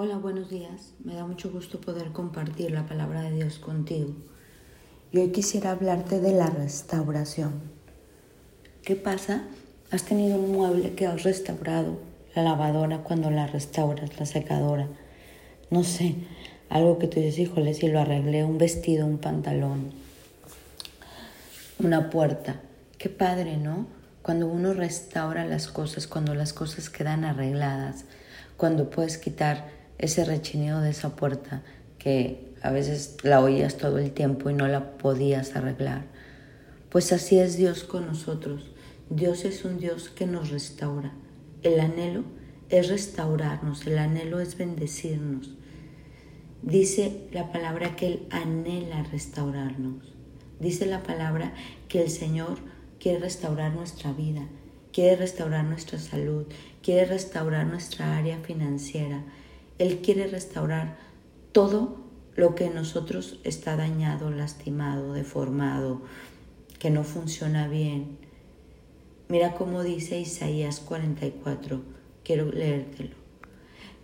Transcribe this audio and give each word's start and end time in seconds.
Hola, 0.00 0.16
buenos 0.16 0.48
días. 0.48 0.94
Me 1.02 1.16
da 1.16 1.26
mucho 1.26 1.50
gusto 1.50 1.80
poder 1.80 2.12
compartir 2.12 2.70
la 2.70 2.86
palabra 2.86 3.22
de 3.22 3.32
Dios 3.32 3.58
contigo. 3.58 4.14
Y 5.10 5.18
hoy 5.18 5.32
quisiera 5.32 5.72
hablarte 5.72 6.20
de 6.20 6.30
la 6.30 6.46
restauración. 6.46 7.62
¿Qué 8.84 8.94
pasa? 8.94 9.42
Has 9.90 10.04
tenido 10.04 10.38
un 10.38 10.52
mueble 10.52 10.94
que 10.94 11.08
has 11.08 11.24
restaurado, 11.24 11.98
la 12.36 12.44
lavadora 12.44 12.98
cuando 12.98 13.28
la 13.32 13.48
restauras, 13.48 14.20
la 14.20 14.26
secadora. 14.26 14.86
No 15.68 15.82
sé, 15.82 16.14
algo 16.68 17.00
que 17.00 17.08
tú 17.08 17.18
dices, 17.18 17.40
híjole, 17.40 17.74
si 17.74 17.88
lo 17.88 17.98
arreglé, 17.98 18.44
un 18.44 18.56
vestido, 18.56 19.04
un 19.04 19.18
pantalón, 19.18 19.90
una 21.80 22.08
puerta. 22.08 22.60
Qué 22.98 23.08
padre, 23.08 23.56
¿no? 23.56 23.88
Cuando 24.22 24.46
uno 24.46 24.74
restaura 24.74 25.44
las 25.44 25.66
cosas, 25.66 26.06
cuando 26.06 26.36
las 26.36 26.52
cosas 26.52 26.88
quedan 26.88 27.24
arregladas, 27.24 28.04
cuando 28.56 28.90
puedes 28.90 29.18
quitar 29.18 29.77
ese 29.98 30.24
rechinido 30.24 30.80
de 30.80 30.90
esa 30.90 31.16
puerta 31.16 31.62
que 31.98 32.54
a 32.62 32.70
veces 32.70 33.16
la 33.22 33.40
oías 33.40 33.76
todo 33.76 33.98
el 33.98 34.12
tiempo 34.12 34.50
y 34.50 34.54
no 34.54 34.68
la 34.68 34.96
podías 34.98 35.54
arreglar. 35.56 36.06
Pues 36.88 37.12
así 37.12 37.38
es 37.38 37.56
Dios 37.56 37.84
con 37.84 38.06
nosotros. 38.06 38.70
Dios 39.10 39.44
es 39.44 39.64
un 39.64 39.78
Dios 39.78 40.08
que 40.08 40.26
nos 40.26 40.50
restaura. 40.50 41.12
El 41.62 41.80
anhelo 41.80 42.24
es 42.70 42.88
restaurarnos, 42.88 43.86
el 43.86 43.98
anhelo 43.98 44.40
es 44.40 44.56
bendecirnos. 44.56 45.54
Dice 46.62 47.28
la 47.32 47.52
palabra 47.52 47.96
que 47.96 48.06
Él 48.06 48.26
anhela 48.30 49.02
restaurarnos. 49.04 50.12
Dice 50.60 50.86
la 50.86 51.02
palabra 51.02 51.54
que 51.88 52.02
el 52.02 52.10
Señor 52.10 52.58
quiere 52.98 53.20
restaurar 53.20 53.72
nuestra 53.72 54.12
vida, 54.12 54.46
quiere 54.92 55.16
restaurar 55.16 55.64
nuestra 55.64 55.98
salud, 55.98 56.46
quiere 56.82 57.04
restaurar 57.04 57.66
nuestra 57.66 58.16
área 58.18 58.38
financiera, 58.38 59.22
él 59.78 59.98
quiere 59.98 60.26
restaurar 60.26 60.98
todo 61.52 61.96
lo 62.36 62.54
que 62.54 62.66
en 62.66 62.74
nosotros 62.74 63.40
está 63.44 63.76
dañado, 63.76 64.30
lastimado, 64.30 65.12
deformado, 65.12 66.02
que 66.78 66.90
no 66.90 67.04
funciona 67.04 67.68
bien. 67.68 68.18
Mira 69.28 69.54
cómo 69.54 69.82
dice 69.82 70.20
Isaías 70.20 70.80
44, 70.80 71.82
quiero 72.24 72.46
leértelo. 72.46 73.16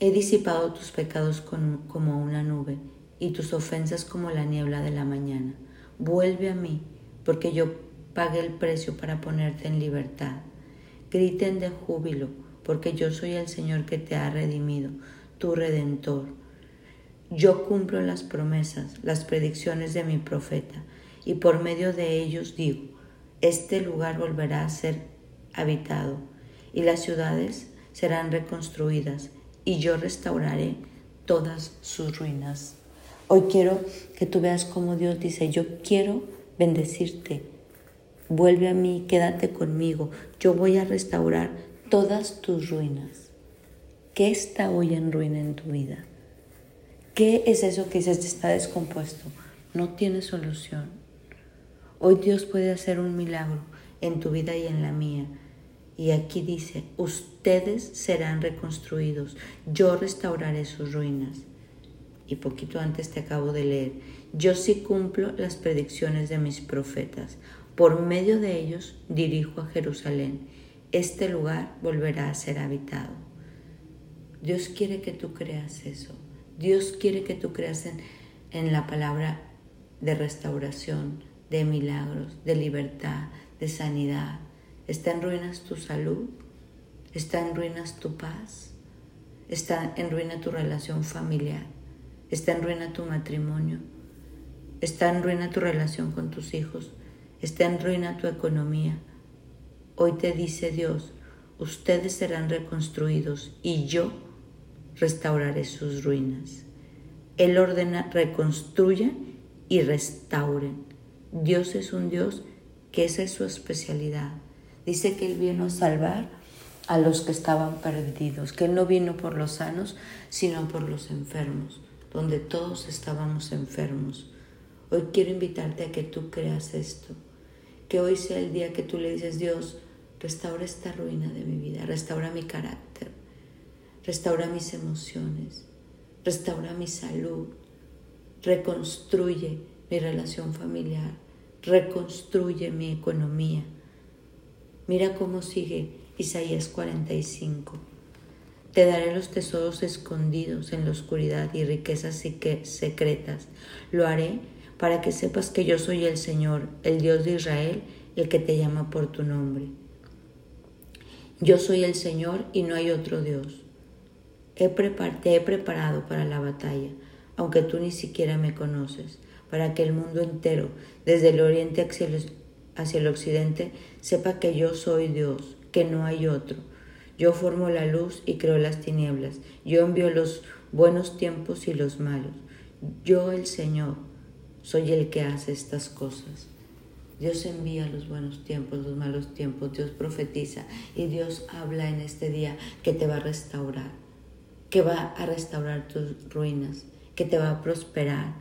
He 0.01 0.11
disipado 0.11 0.73
tus 0.73 0.91
pecados 0.91 1.41
como 1.41 2.23
una 2.23 2.43
nube 2.43 2.79
y 3.21 3.31
tus 3.31 3.53
ofensas 3.53 4.05
como 4.05 4.31
la 4.31 4.45
niebla 4.45 4.81
de 4.81 4.91
la 4.91 5.05
mañana. 5.05 5.55
Vuelve 5.99 6.51
a 6.51 6.55
mí, 6.55 6.83
porque 7.25 7.53
yo 7.53 7.73
pagué 8.13 8.41
el 8.41 8.53
precio 8.55 8.97
para 8.97 9.21
ponerte 9.21 9.69
en 9.69 9.79
libertad. 9.79 10.43
Griten 11.11 11.61
de 11.61 11.71
júbilo, 11.71 12.29
porque 12.65 12.95
yo 12.95 13.13
soy 13.13 13.33
el 13.33 13.47
Señor 13.47 13.87
que 13.87 13.99
te 13.99 14.17
ha 14.17 14.31
redimido 14.31 14.91
tu 15.45 15.55
redentor. 15.55 16.25
Yo 17.29 17.67
cumplo 17.67 18.01
las 18.01 18.23
promesas, 18.23 18.95
las 19.03 19.27
predicciones 19.27 19.93
de 19.93 20.03
mi 20.03 20.17
profeta, 20.17 20.83
y 21.27 21.35
por 21.35 21.63
medio 21.63 21.93
de 21.93 22.19
ellos 22.23 22.57
digo, 22.57 22.85
este 23.43 23.83
lugar 23.83 24.17
volverá 24.17 24.65
a 24.65 24.71
ser 24.71 25.03
habitado, 25.53 26.17
y 26.73 26.81
las 26.81 27.03
ciudades 27.03 27.67
serán 27.93 28.33
reconstruidas, 28.33 29.29
y 29.67 29.81
yo 29.81 29.99
restauraré 29.99 30.77
todas 31.27 31.77
sus 31.83 32.19
ruinas. 32.19 32.77
Hoy 33.29 33.43
quiero 33.51 33.83
que 34.17 34.25
tú 34.25 34.41
veas 34.41 34.65
cómo 34.65 34.97
Dios 34.97 35.21
dice, 35.21 35.51
yo 35.51 35.83
quiero 35.83 36.25
bendecirte, 36.59 37.43
vuelve 38.31 38.69
a 38.69 38.73
mí, 38.73 39.05
quédate 39.09 39.51
conmigo, 39.51 40.11
yo 40.41 40.55
voy 40.55 40.79
a 40.79 40.87
restaurar 40.87 41.51
todas 41.91 42.41
tus 42.41 42.71
ruinas. 42.71 43.34
¿Qué 44.15 44.31
está 44.31 44.71
hoy 44.71 44.95
en 44.95 45.11
ruina 45.11 45.41
en 45.41 45.57
tu 45.57 45.73
vida? 45.73 46.05
¿Qué 47.15 47.43
es 47.49 47.65
eso 47.65 47.89
que 47.89 47.99
dices 47.99 48.25
está 48.25 48.47
descompuesto? 48.47 49.25
No 49.73 49.95
tiene 49.95 50.23
solución. 50.23 50.85
Hoy 51.99 52.15
Dios 52.23 52.45
puede 52.45 52.71
hacer 52.71 53.01
un 53.01 53.17
milagro 53.17 53.59
en 54.01 54.21
tu 54.21 54.31
vida 54.31 54.57
y 54.57 54.69
en 54.69 54.83
la 54.83 54.93
mía. 54.93 55.27
Y 55.97 56.13
aquí 56.13 56.43
dice, 56.43 56.85
ustedes 56.97 57.83
serán 57.83 58.41
reconstruidos, 58.41 59.37
yo 59.67 59.97
restauraré 59.97 60.65
sus 60.65 60.93
ruinas. 60.93 61.39
Y 62.29 62.37
poquito 62.37 62.79
antes 62.79 63.11
te 63.11 63.19
acabo 63.19 63.53
de 63.53 63.65
leer, 63.65 63.93
yo 64.33 64.55
sí 64.55 64.85
cumplo 64.87 65.33
las 65.37 65.57
predicciones 65.57 66.29
de 66.29 66.39
mis 66.39 66.61
profetas. 66.61 67.37
Por 67.75 68.01
medio 68.01 68.39
de 68.39 68.61
ellos 68.61 68.95
dirijo 69.09 69.61
a 69.61 69.67
Jerusalén. 69.67 70.47
Este 70.93 71.29
lugar 71.29 71.75
volverá 71.83 72.31
a 72.31 72.35
ser 72.35 72.61
habitado. 72.61 73.34
Dios 74.45 74.69
quiere 74.69 75.01
que 75.01 75.13
tú 75.13 75.33
creas 75.33 75.87
eso. 75.87 76.13
Dios 76.59 76.93
quiere 77.01 77.25
que 77.25 77.35
tú 77.35 77.55
creas 77.55 77.87
en, 77.87 78.73
la 78.73 78.87
palabra 78.87 79.41
de 80.03 80.15
restauración, 80.15 81.25
de 81.49 81.65
milagros, 81.65 82.37
de 82.45 82.55
libertad, 82.55 83.29
de 83.59 83.69
sanidad. 83.69 84.41
¿Está 84.87 85.13
en 85.13 85.23
ruinas 85.23 85.61
tu 85.61 85.77
salud? 85.77 86.29
¿Está 87.15 87.41
en 87.41 87.57
ruinas 87.57 87.99
tu 87.99 88.19
paz? 88.19 88.73
¿Está 89.49 89.95
en 89.97 90.11
ruina 90.11 90.39
tu 90.43 90.51
relación 90.51 91.05
familiar? 91.05 91.65
¿Está 92.31 92.53
en 92.53 92.65
ruina 92.65 92.93
tu 92.93 93.07
matrimonio? 93.07 93.79
¿Está 94.83 95.09
en 95.09 95.23
ruina 95.23 95.49
tu 95.49 95.61
relación 95.61 96.13
con 96.13 96.31
tus 96.31 96.53
hijos? 96.53 96.91
¿Está 97.41 97.65
en 97.65 97.81
ruina 97.81 98.19
tu 98.19 98.27
economía? 98.27 98.99
Hoy 99.97 100.19
te 100.19 100.33
dice 100.33 100.71
Dios, 100.71 101.15
ustedes 101.59 102.13
serán 102.13 102.51
reconstruidos 102.51 103.57
y 103.63 103.87
yo 103.87 104.24
restauraré 104.97 105.65
sus 105.65 106.05
ruinas. 106.05 106.65
Él 107.37 107.59
ordena 107.59 108.11
reconstruyan 108.13 109.35
y 109.69 109.81
restauren. 109.83 110.85
Dios 111.33 111.75
es 111.75 111.93
un 111.93 112.11
Dios 112.11 112.43
que 112.93 113.05
esa 113.05 113.23
es 113.23 113.33
su 113.33 113.45
especialidad. 113.45 114.33
Dice 114.87 115.17
que 115.17 115.27
Él 115.27 115.39
vino 115.39 115.65
a 115.65 115.71
salvar 115.71 116.29
a 116.87 116.99
los 116.99 117.23
que 117.23 117.33
estaban 117.33 117.81
perdidos, 117.81 118.53
que 118.53 118.67
Él 118.67 118.75
no 118.75 118.87
vino 118.87 119.17
por 119.17 119.37
los 119.37 119.53
sanos, 119.53 119.97
sino 120.29 120.69
por 120.69 120.83
los 120.83 121.11
enfermos, 121.11 121.81
donde 122.13 122.39
todos 122.39 122.89
estábamos 122.89 123.51
enfermos. 123.51 124.31
Hoy 124.91 125.09
quiero 125.13 125.31
invitarte 125.31 125.85
a 125.85 125.91
que 125.91 126.05
tú 126.05 126.31
creas 126.31 126.75
esto, 126.75 127.15
que 127.89 127.99
hoy 127.99 128.17
sea 128.17 128.39
el 128.39 128.53
día 128.53 128.73
que 128.73 128.85
tú 128.85 128.99
le 128.99 129.13
dices, 129.13 129.41
Dios, 129.41 129.79
restaura 130.21 130.65
esta 130.65 130.93
ruina 130.93 131.29
de 131.33 131.45
mi 131.45 131.59
vida, 131.59 131.85
restaura 131.85 132.31
mi 132.31 132.45
carácter, 132.45 132.94
restaura 134.05 134.47
mis 134.47 134.75
emociones, 134.75 135.65
restaura 136.25 136.75
mi 136.75 136.87
salud, 136.87 137.49
reconstruye 138.43 139.61
mi 139.91 139.99
relación 139.99 140.53
familiar, 140.53 141.13
reconstruye 141.63 142.71
mi 142.71 142.93
economía. 142.93 143.65
Mira 144.87 145.15
cómo 145.15 145.41
sigue 145.41 145.93
Isaías 146.19 146.69
45. 146.69 147.79
Te 148.75 148.85
daré 148.85 149.15
los 149.15 149.31
tesoros 149.31 149.83
escondidos 149.83 150.73
en 150.73 150.85
la 150.85 150.91
oscuridad 150.91 151.55
y 151.55 151.65
riquezas 151.65 152.17
secretas. 152.17 153.49
Lo 153.91 154.07
haré 154.07 154.41
para 154.79 155.01
que 155.01 155.13
sepas 155.13 155.49
que 155.49 155.65
yo 155.65 155.79
soy 155.79 156.05
el 156.05 156.19
Señor, 156.19 156.69
el 156.83 157.01
Dios 157.01 157.25
de 157.25 157.37
Israel, 157.37 157.83
el 158.17 158.29
que 158.29 158.41
te 158.41 158.59
llama 158.59 158.91
por 158.91 159.11
tu 159.11 159.23
nombre. 159.23 159.69
Yo 161.41 161.59
soy 161.59 161.85
el 161.85 161.95
Señor 161.95 162.45
y 162.53 162.65
no 162.65 162.75
hay 162.75 162.91
otro 162.91 163.23
Dios 163.23 163.64
te 164.55 165.35
he 165.35 165.41
preparado 165.41 166.07
para 166.07 166.25
la 166.25 166.39
batalla, 166.39 166.91
aunque 167.37 167.63
tú 167.63 167.79
ni 167.79 167.91
siquiera 167.91 168.39
me 168.39 168.55
conoces, 168.55 169.19
para 169.51 169.75
que 169.75 169.83
el 169.83 169.93
mundo 169.93 170.23
entero, 170.23 170.69
desde 171.05 171.31
el 171.31 171.41
oriente 171.41 171.83
hacia 171.83 172.07
el, 172.07 172.31
hacia 172.77 173.01
el 173.01 173.09
occidente, 173.09 173.73
sepa 174.01 174.39
que 174.39 174.57
yo 174.57 174.75
soy 174.75 175.09
Dios, 175.09 175.57
que 175.73 175.85
no 175.85 176.05
hay 176.05 176.29
otro. 176.29 176.59
Yo 177.19 177.33
formo 177.33 177.69
la 177.69 177.87
luz 177.87 178.23
y 178.27 178.39
creo 178.39 178.59
las 178.59 178.81
tinieblas. 178.81 179.41
Yo 179.65 179.85
envío 179.85 180.11
los 180.11 180.43
buenos 180.73 181.17
tiempos 181.17 181.69
y 181.69 181.75
los 181.75 182.01
malos. 182.01 182.33
Yo, 183.05 183.31
el 183.33 183.47
Señor, 183.47 183.97
soy 184.63 184.93
el 184.93 185.11
que 185.11 185.23
hace 185.23 185.53
estas 185.53 185.89
cosas. 185.89 186.49
Dios 187.21 187.47
envía 187.47 187.87
los 187.87 188.09
buenos 188.09 188.45
tiempos, 188.45 188.81
los 188.81 188.97
malos 188.97 189.35
tiempos, 189.35 189.73
Dios 189.73 189.91
profetiza 189.91 190.67
y 190.97 191.07
Dios 191.07 191.47
habla 191.49 191.89
en 191.89 192.01
este 192.01 192.29
día 192.31 192.57
que 192.83 192.93
te 192.93 193.07
va 193.07 193.17
a 193.17 193.21
restaurar 193.21 194.04
que 194.71 194.83
va 194.83 195.13
a 195.17 195.27
restaurar 195.27 195.89
tus 195.89 196.33
ruinas, 196.33 196.87
que 197.15 197.25
te 197.25 197.39
va 197.39 197.51
a 197.51 197.63
prosperar, 197.63 198.35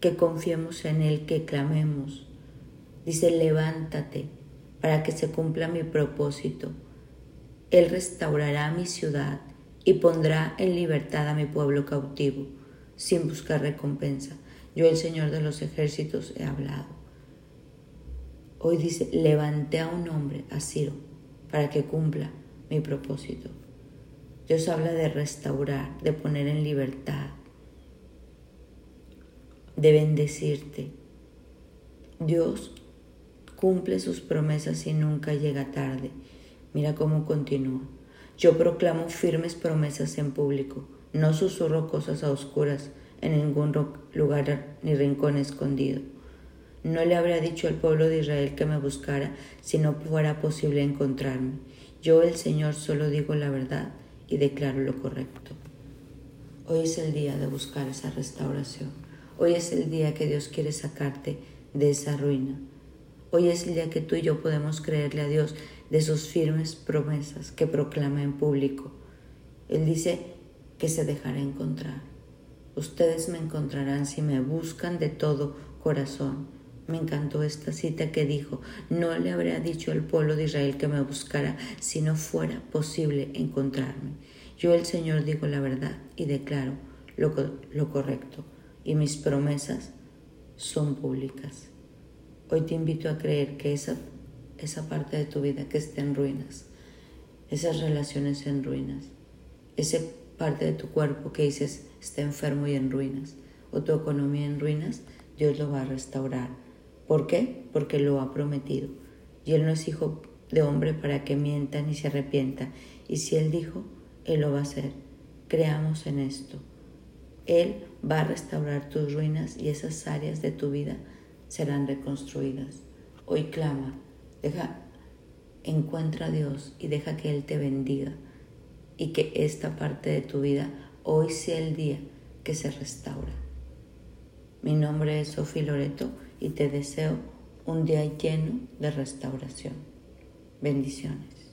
que 0.00 0.16
confiemos 0.16 0.84
en 0.84 1.02
Él, 1.02 1.26
que 1.26 1.44
clamemos. 1.44 2.26
Dice, 3.04 3.30
levántate 3.30 4.28
para 4.80 5.02
que 5.02 5.12
se 5.12 5.30
cumpla 5.30 5.68
mi 5.68 5.82
propósito. 5.82 6.72
Él 7.70 7.90
restaurará 7.90 8.70
mi 8.70 8.86
ciudad 8.86 9.40
y 9.84 9.94
pondrá 9.94 10.54
en 10.58 10.74
libertad 10.74 11.28
a 11.28 11.34
mi 11.34 11.46
pueblo 11.46 11.84
cautivo, 11.86 12.46
sin 12.96 13.28
buscar 13.28 13.60
recompensa. 13.60 14.36
Yo, 14.74 14.86
el 14.86 14.96
Señor 14.96 15.30
de 15.30 15.40
los 15.40 15.62
ejércitos, 15.62 16.32
he 16.36 16.44
hablado. 16.44 16.86
Hoy 18.58 18.78
dice, 18.78 19.08
levanté 19.12 19.80
a 19.80 19.88
un 19.88 20.08
hombre, 20.08 20.44
a 20.50 20.58
para 21.50 21.70
que 21.70 21.84
cumpla 21.84 22.30
mi 22.70 22.80
propósito. 22.80 23.50
Dios 24.46 24.68
habla 24.68 24.92
de 24.92 25.08
restaurar, 25.08 25.98
de 26.02 26.12
poner 26.12 26.46
en 26.48 26.64
libertad, 26.64 27.28
de 29.74 29.92
bendecirte. 29.92 30.90
Dios 32.20 32.72
cumple 33.56 34.00
sus 34.00 34.20
promesas 34.20 34.86
y 34.86 34.92
nunca 34.92 35.32
llega 35.32 35.72
tarde. 35.72 36.10
Mira 36.74 36.94
cómo 36.94 37.24
continúa. 37.24 37.80
Yo 38.36 38.58
proclamo 38.58 39.08
firmes 39.08 39.54
promesas 39.54 40.18
en 40.18 40.32
público, 40.32 40.86
no 41.14 41.32
susurro 41.32 41.88
cosas 41.88 42.22
a 42.22 42.30
oscuras 42.30 42.90
en 43.22 43.38
ningún 43.38 43.72
lugar 44.12 44.76
ni 44.82 44.94
rincón 44.94 45.38
escondido. 45.38 46.02
No 46.82 47.02
le 47.02 47.16
habría 47.16 47.40
dicho 47.40 47.66
al 47.66 47.76
pueblo 47.76 48.10
de 48.10 48.18
Israel 48.18 48.54
que 48.54 48.66
me 48.66 48.76
buscara 48.76 49.34
si 49.62 49.78
no 49.78 49.94
fuera 49.94 50.42
posible 50.42 50.82
encontrarme. 50.82 51.52
Yo, 52.02 52.20
el 52.20 52.34
Señor, 52.34 52.74
solo 52.74 53.08
digo 53.08 53.34
la 53.34 53.48
verdad 53.48 53.94
y 54.28 54.38
declaro 54.38 54.80
lo 54.80 55.00
correcto. 55.00 55.52
Hoy 56.66 56.80
es 56.80 56.98
el 56.98 57.12
día 57.12 57.36
de 57.36 57.46
buscar 57.46 57.88
esa 57.88 58.10
restauración. 58.10 58.90
Hoy 59.38 59.54
es 59.54 59.72
el 59.72 59.90
día 59.90 60.14
que 60.14 60.26
Dios 60.26 60.48
quiere 60.48 60.72
sacarte 60.72 61.38
de 61.74 61.90
esa 61.90 62.16
ruina. 62.16 62.58
Hoy 63.30 63.48
es 63.48 63.66
el 63.66 63.74
día 63.74 63.90
que 63.90 64.00
tú 64.00 64.14
y 64.14 64.22
yo 64.22 64.40
podemos 64.40 64.80
creerle 64.80 65.22
a 65.22 65.28
Dios 65.28 65.54
de 65.90 66.00
sus 66.00 66.28
firmes 66.28 66.74
promesas 66.74 67.50
que 67.50 67.66
proclama 67.66 68.22
en 68.22 68.34
público. 68.34 68.92
Él 69.68 69.84
dice 69.84 70.20
que 70.78 70.88
se 70.88 71.04
dejará 71.04 71.38
encontrar. 71.38 72.02
Ustedes 72.76 73.28
me 73.28 73.38
encontrarán 73.38 74.06
si 74.06 74.22
me 74.22 74.40
buscan 74.40 74.98
de 74.98 75.08
todo 75.08 75.56
corazón. 75.82 76.46
Me 76.86 76.98
encantó 76.98 77.42
esta 77.42 77.72
cita 77.72 78.12
que 78.12 78.26
dijo, 78.26 78.60
no 78.90 79.16
le 79.18 79.32
habría 79.32 79.58
dicho 79.58 79.90
al 79.90 80.02
pueblo 80.02 80.36
de 80.36 80.44
Israel 80.44 80.76
que 80.76 80.86
me 80.86 81.00
buscara 81.00 81.56
si 81.80 82.02
no 82.02 82.14
fuera 82.14 82.60
posible 82.70 83.30
encontrarme. 83.32 84.12
Yo 84.58 84.74
el 84.74 84.84
Señor 84.84 85.24
digo 85.24 85.46
la 85.46 85.60
verdad 85.60 85.96
y 86.16 86.26
declaro 86.26 86.72
lo, 87.16 87.34
lo 87.72 87.90
correcto 87.90 88.44
y 88.84 88.94
mis 88.94 89.16
promesas 89.16 89.92
son 90.56 90.96
públicas. 90.96 91.68
Hoy 92.50 92.60
te 92.62 92.74
invito 92.74 93.08
a 93.08 93.16
creer 93.16 93.56
que 93.56 93.72
esa, 93.72 93.96
esa 94.58 94.86
parte 94.86 95.16
de 95.16 95.24
tu 95.24 95.40
vida 95.40 95.68
que 95.70 95.78
está 95.78 96.02
en 96.02 96.14
ruinas, 96.14 96.66
esas 97.48 97.80
relaciones 97.80 98.46
en 98.46 98.62
ruinas, 98.62 99.06
esa 99.78 99.98
parte 100.36 100.66
de 100.66 100.72
tu 100.72 100.88
cuerpo 100.88 101.32
que 101.32 101.44
dices 101.44 101.86
está 102.00 102.20
enfermo 102.20 102.66
y 102.66 102.74
en 102.74 102.90
ruinas, 102.90 103.36
o 103.72 103.82
tu 103.82 103.94
economía 103.94 104.44
en 104.44 104.60
ruinas, 104.60 105.00
Dios 105.38 105.58
lo 105.58 105.70
va 105.70 105.80
a 105.80 105.86
restaurar 105.86 106.50
¿Por 107.06 107.26
qué? 107.26 107.66
Porque 107.72 107.98
lo 107.98 108.20
ha 108.20 108.32
prometido. 108.32 108.88
Y 109.44 109.52
Él 109.52 109.64
no 109.64 109.72
es 109.72 109.88
hijo 109.88 110.22
de 110.50 110.62
hombre 110.62 110.94
para 110.94 111.24
que 111.24 111.36
mienta 111.36 111.82
ni 111.82 111.94
se 111.94 112.08
arrepienta. 112.08 112.72
Y 113.08 113.18
si 113.18 113.36
Él 113.36 113.50
dijo, 113.50 113.84
Él 114.24 114.40
lo 114.40 114.52
va 114.52 114.60
a 114.60 114.62
hacer. 114.62 114.92
Creamos 115.48 116.06
en 116.06 116.18
esto. 116.18 116.58
Él 117.46 117.84
va 118.08 118.20
a 118.20 118.24
restaurar 118.24 118.88
tus 118.88 119.12
ruinas 119.12 119.58
y 119.58 119.68
esas 119.68 120.06
áreas 120.06 120.40
de 120.40 120.50
tu 120.50 120.70
vida 120.70 120.96
serán 121.48 121.86
reconstruidas. 121.86 122.82
Hoy 123.26 123.44
clama, 123.44 123.94
deja, 124.42 124.80
encuentra 125.62 126.26
a 126.26 126.30
Dios 126.30 126.74
y 126.78 126.88
deja 126.88 127.16
que 127.16 127.34
Él 127.34 127.44
te 127.44 127.58
bendiga 127.58 128.14
y 128.96 129.08
que 129.08 129.32
esta 129.34 129.76
parte 129.76 130.10
de 130.10 130.22
tu 130.22 130.40
vida 130.40 130.70
hoy 131.02 131.30
sea 131.30 131.58
el 131.58 131.76
día 131.76 131.98
que 132.44 132.54
se 132.54 132.70
restaura. 132.70 133.32
Mi 134.62 134.74
nombre 134.74 135.20
es 135.20 135.28
Sofía 135.28 135.64
Loreto 135.64 136.10
y 136.44 136.50
te 136.50 136.68
deseo 136.68 137.16
un 137.64 137.86
día 137.86 138.04
lleno 138.18 138.60
de 138.78 138.90
restauración. 138.90 139.72
Bendiciones. 140.60 141.43